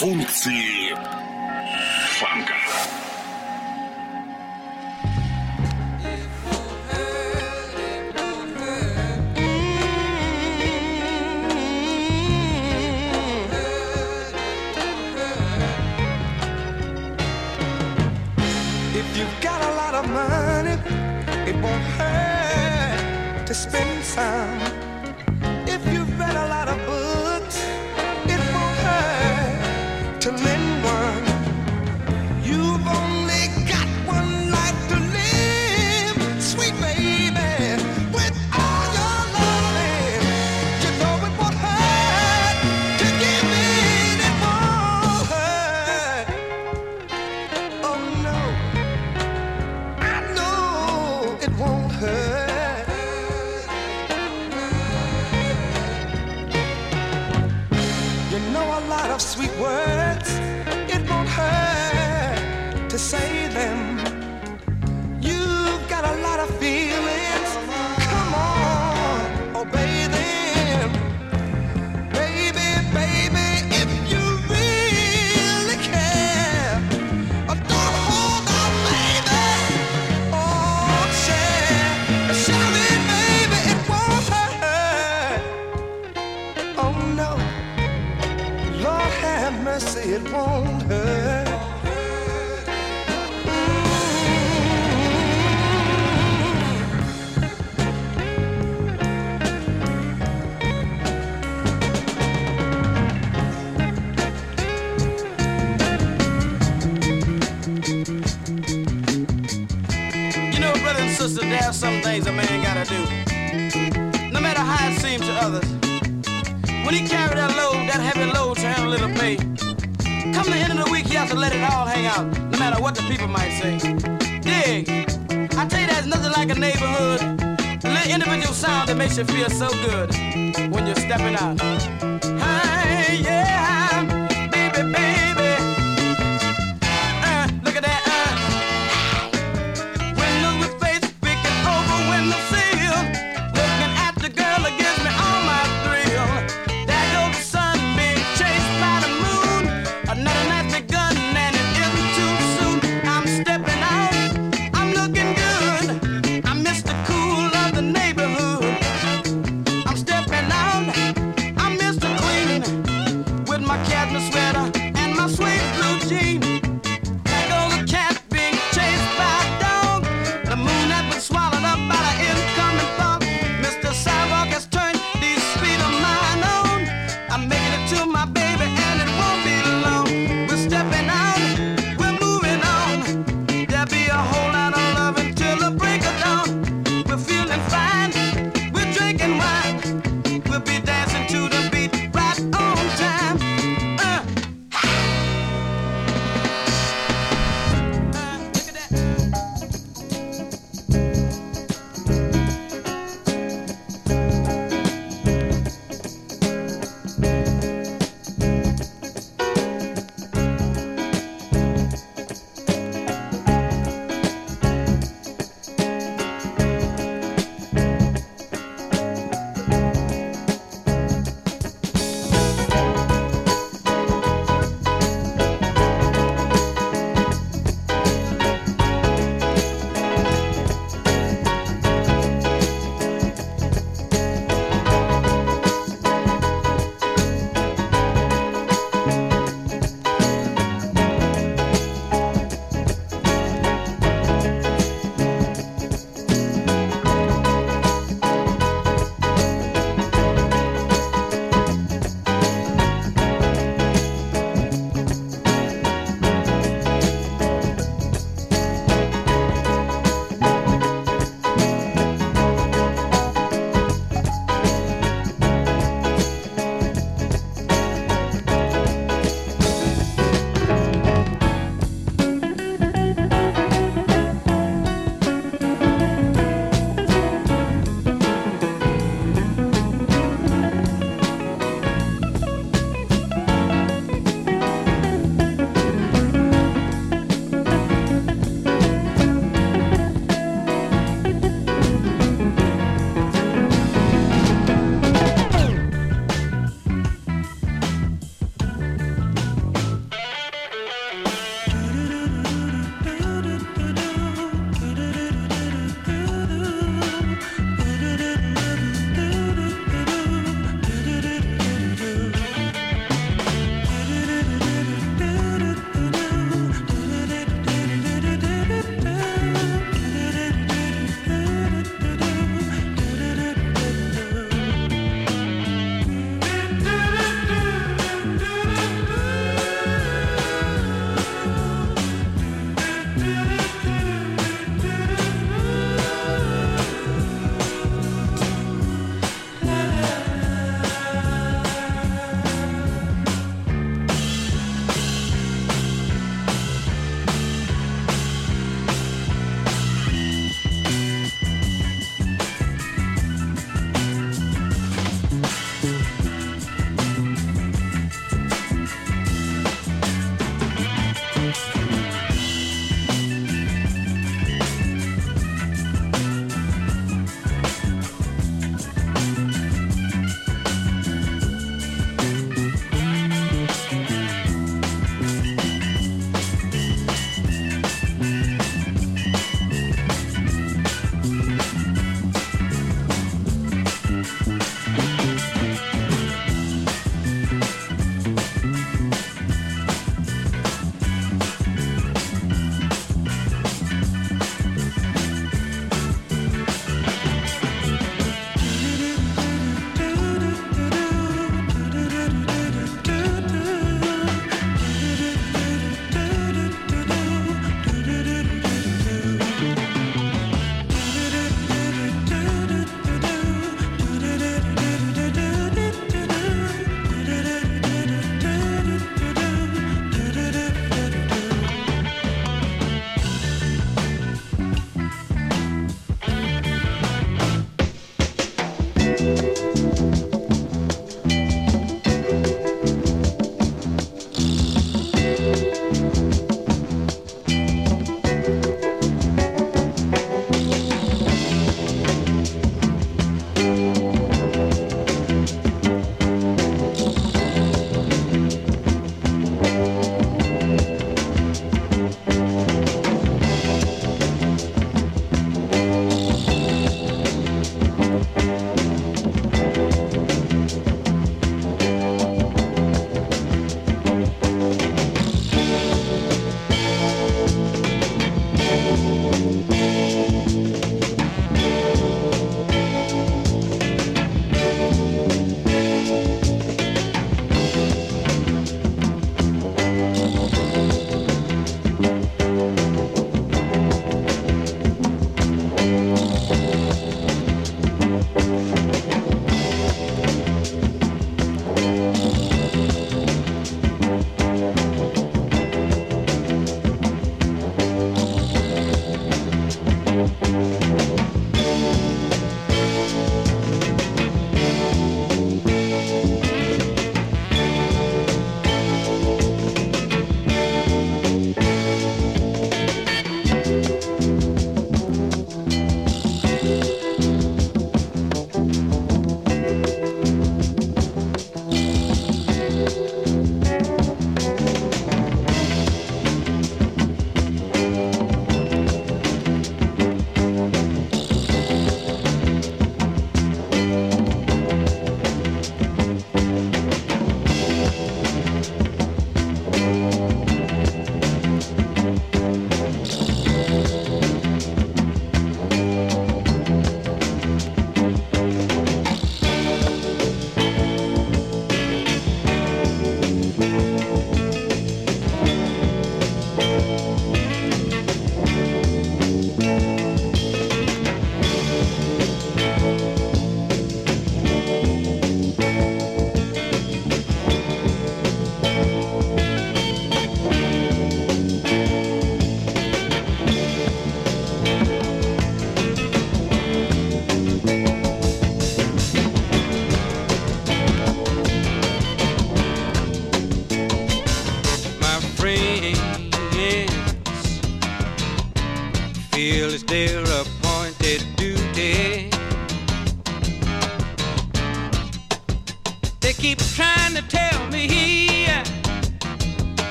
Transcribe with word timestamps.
функции 0.00 0.94
фанка. 2.18 2.54
If 18.94 19.18
you've 19.18 19.40
got 19.42 19.60
a 19.60 19.74
lot 19.74 19.94
of 19.94 20.08
money, 20.08 20.76
it 21.46 21.56
won't 21.56 21.84
hurt 21.98 23.46
to 23.46 23.52
spend 23.52 24.02
some. 24.02 24.89
world. 59.60 59.99
there's 111.70 111.78
some 111.78 112.02
things 112.02 112.26
a 112.26 112.32
man 112.32 112.62
gotta 112.64 112.84
do. 112.84 113.00
No 114.32 114.40
matter 114.40 114.60
how 114.60 114.90
it 114.90 114.98
seems 114.98 115.24
to 115.24 115.32
others. 115.34 115.68
When 116.84 116.94
he 116.94 117.06
carry 117.06 117.36
that 117.36 117.54
load, 117.56 117.88
that 117.88 118.00
heavy 118.00 118.26
load 118.32 118.56
to 118.56 118.66
have 118.66 118.84
a 118.84 118.88
little 118.88 119.08
pay. 119.10 119.36
Come 120.34 120.50
the 120.50 120.56
end 120.56 120.72
of 120.72 120.84
the 120.84 120.90
week, 120.90 121.06
he 121.06 121.14
has 121.14 121.30
to 121.30 121.36
let 121.36 121.54
it 121.54 121.62
all 121.70 121.86
hang 121.86 122.06
out, 122.06 122.26
no 122.50 122.58
matter 122.58 122.82
what 122.82 122.96
the 122.96 123.02
people 123.02 123.28
might 123.28 123.52
say. 123.60 123.78
Dig, 124.40 124.88
I 125.56 125.66
tell 125.68 125.80
you 125.80 125.86
there's 125.86 126.06
nothing 126.06 126.32
like 126.32 126.50
a 126.50 126.58
neighborhood. 126.58 127.20
A 127.84 127.88
little 127.88 128.12
individual 128.14 128.52
sound 128.52 128.88
that 128.88 128.96
makes 128.96 129.16
you 129.16 129.24
feel 129.24 129.48
so 129.48 129.68
good 129.86 130.12
when 130.72 130.86
you're 130.86 130.96
stepping 130.96 131.36
out. 131.36 132.49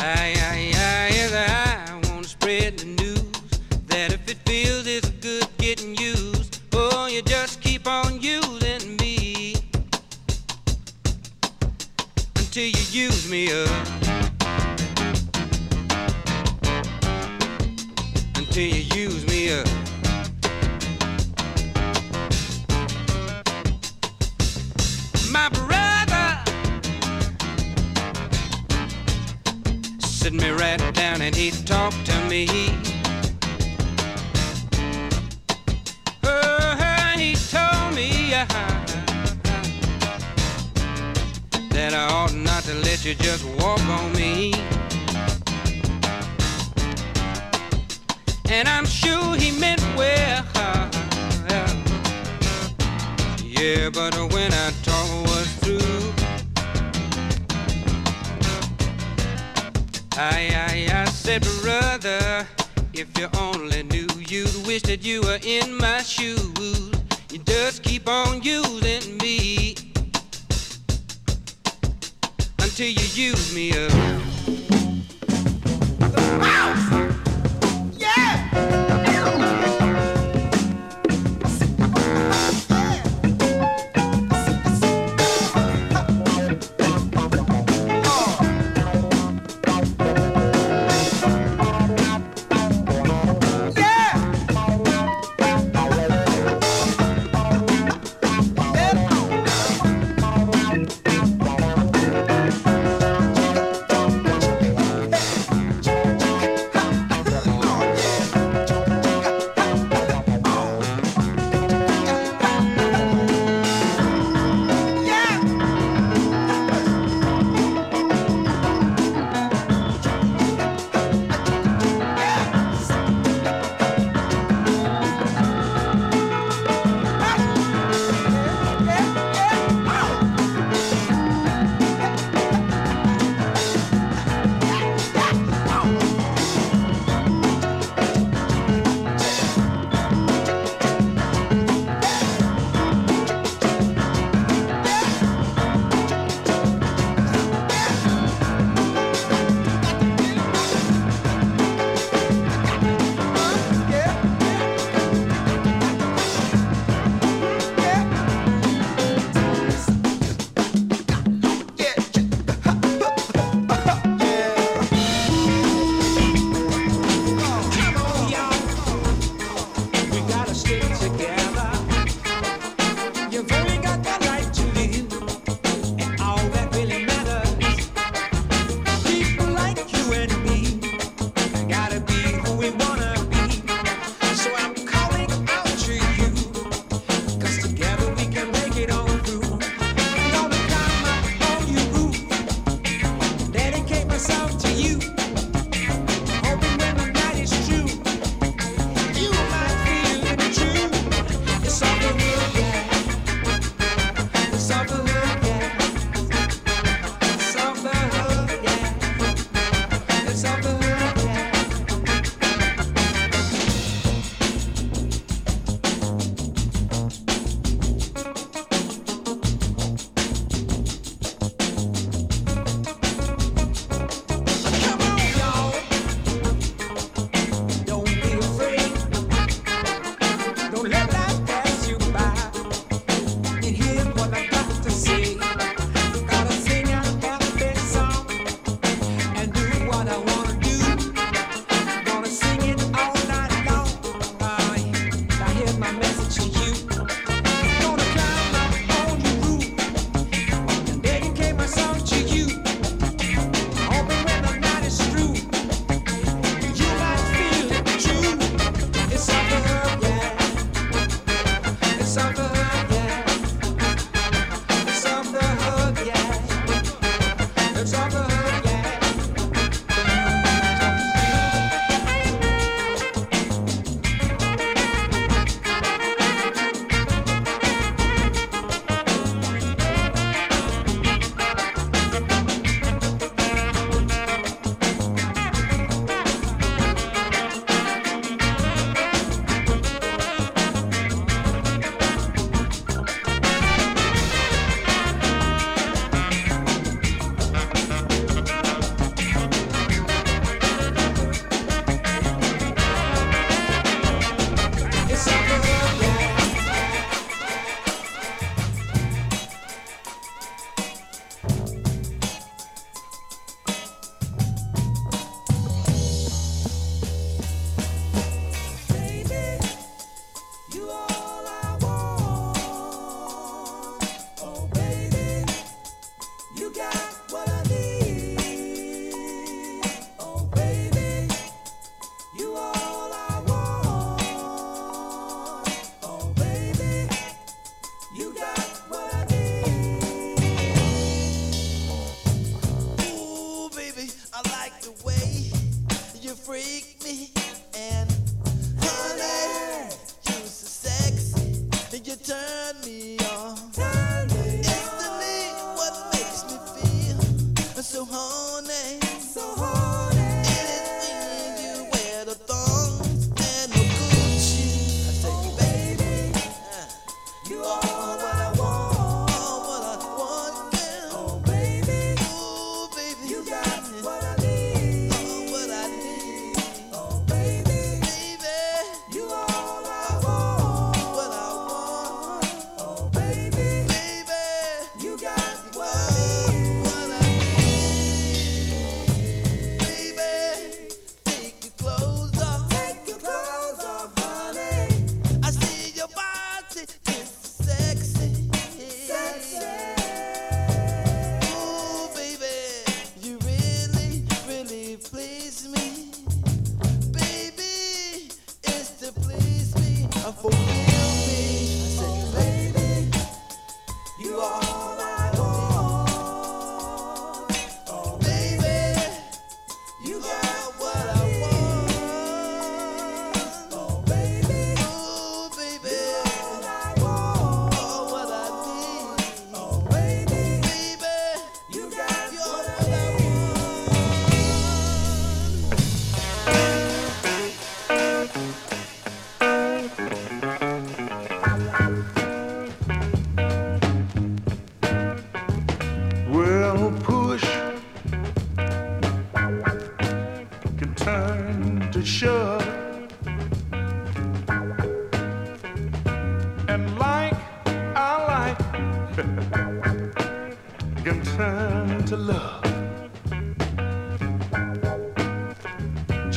I 0.00 0.37
Yeah, 53.60 53.90
but 53.90 54.14
when 54.32 54.52
I 54.52 54.70
talk 54.84 55.08
was 55.26 55.52
through, 55.56 56.12
I, 60.16 60.54
I, 60.54 61.00
I 61.02 61.04
said, 61.06 61.42
brother, 61.60 62.46
if 62.92 63.08
you 63.18 63.28
only 63.36 63.82
knew, 63.82 64.06
you'd 64.28 64.64
wish 64.64 64.82
that 64.82 65.04
you 65.04 65.22
were 65.22 65.40
in 65.42 65.76
my 65.76 66.02
shoes. 66.02 66.92
You 67.32 67.38
just 67.38 67.82
keep 67.82 68.08
on 68.08 68.42
using 68.42 69.18
me 69.18 69.74
until 72.60 72.86
you 72.86 73.06
use 73.12 73.52
me 73.52 73.72
up. 73.72 73.92
Ow! 76.16 77.24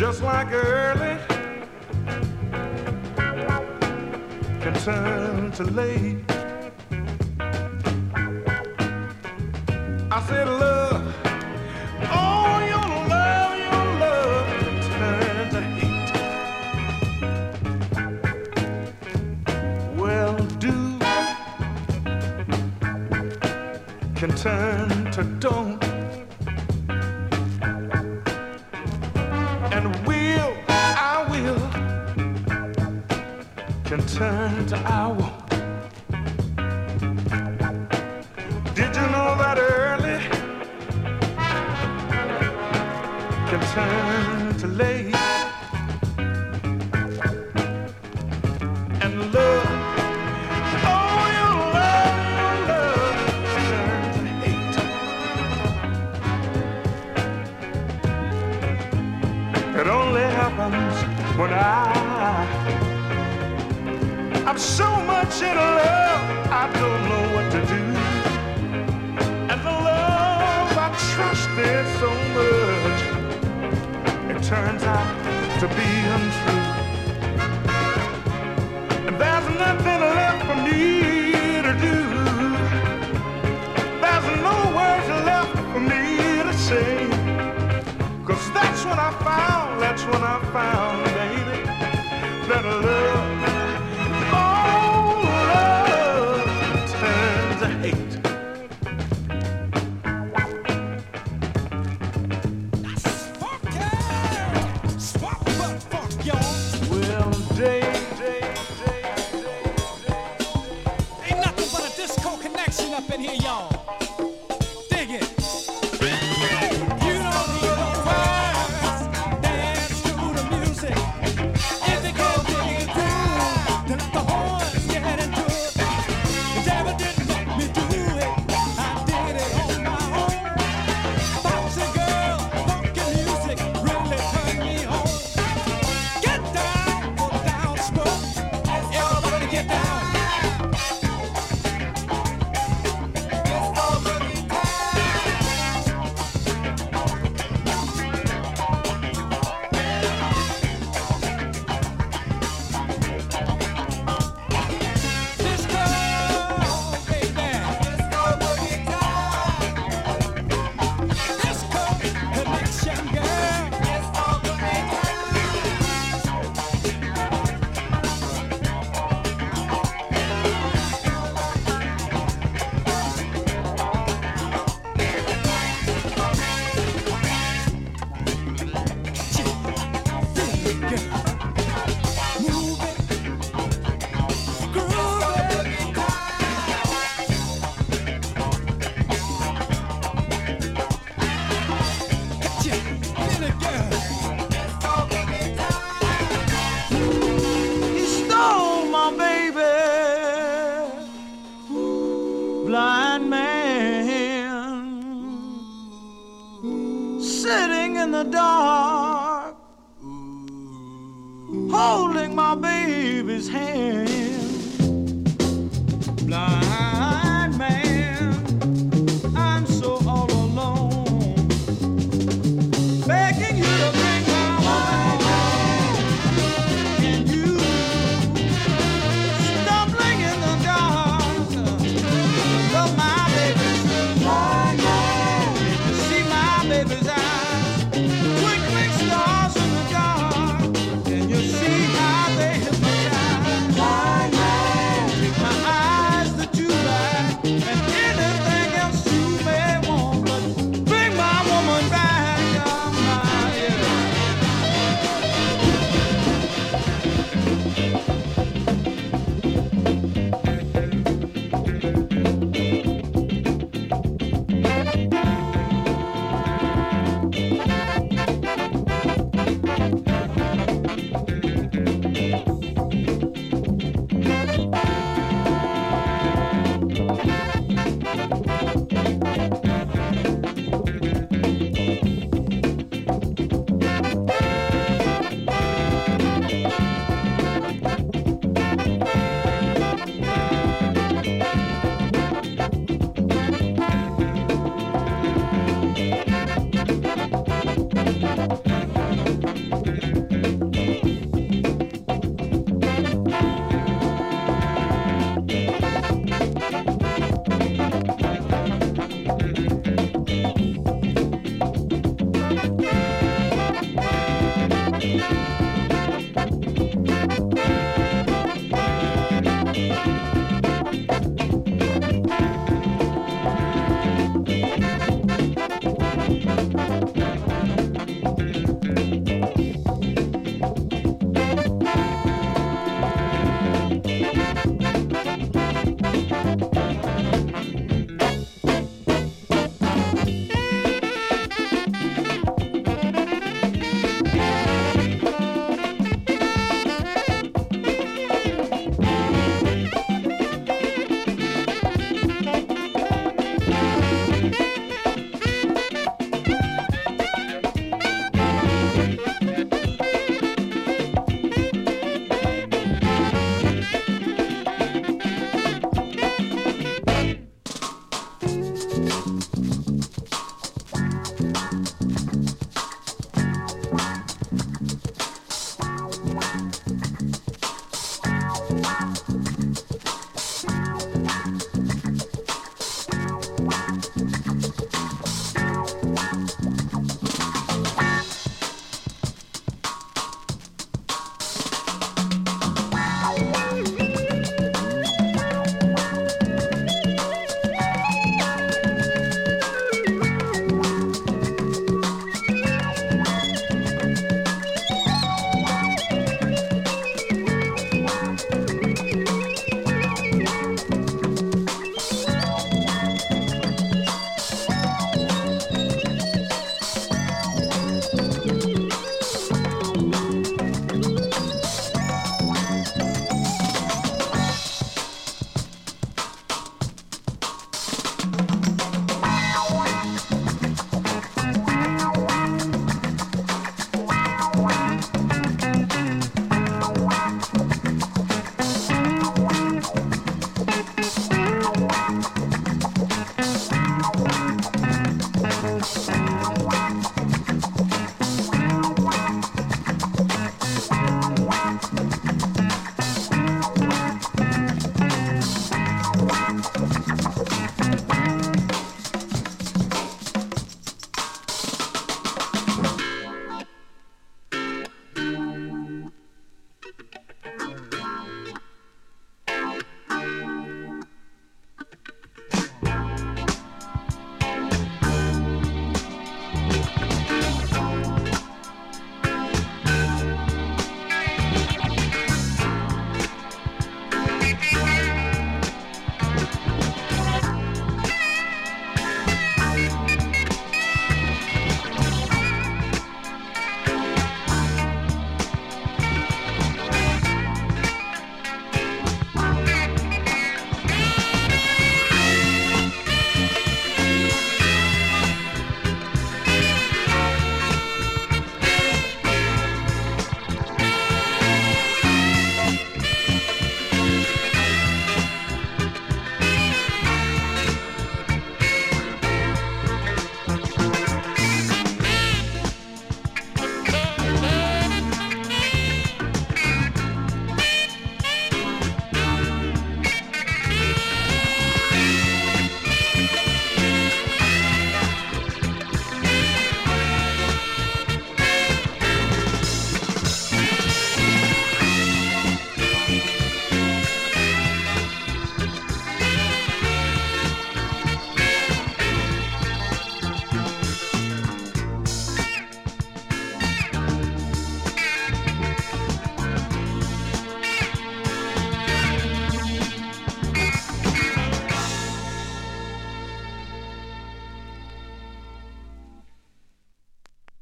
just 0.01 0.23
like 0.23 0.51
early 0.51 1.15
can 4.59 4.73
turn 4.83 5.51
to 5.51 5.63
late. 5.63 6.17
I 10.11 10.19
said, 10.27 10.47
love, 10.47 11.15
oh, 12.09 12.59
your 12.71 12.87
love, 13.13 13.59
your 13.59 13.85
love 14.01 14.47
can 14.63 14.81
turn 14.97 15.49
to 15.53 15.61
hate. 15.77 16.13
Well, 19.95 20.35
do 20.57 20.75
can 24.15 24.31
turn 24.35 25.11
to 25.11 25.23
don't. 25.39 25.90
Turn 34.13 34.65
to 34.67 34.75
hour. 34.91 35.31
Did 38.75 38.95
you 38.95 39.07
know 39.13 39.35
that 39.41 39.57
early 39.57 40.19
can 43.49 43.61
turn 43.73 44.57
to 44.59 44.67
late? 44.67 44.90
sitting 207.41 207.95
in 207.95 208.11
the 208.11 208.23
dark, 208.23 209.55
holding 211.71 212.35
my 212.35 212.53
baby's 212.53 213.49
hand. 213.49 214.07
Blind. 216.27 216.70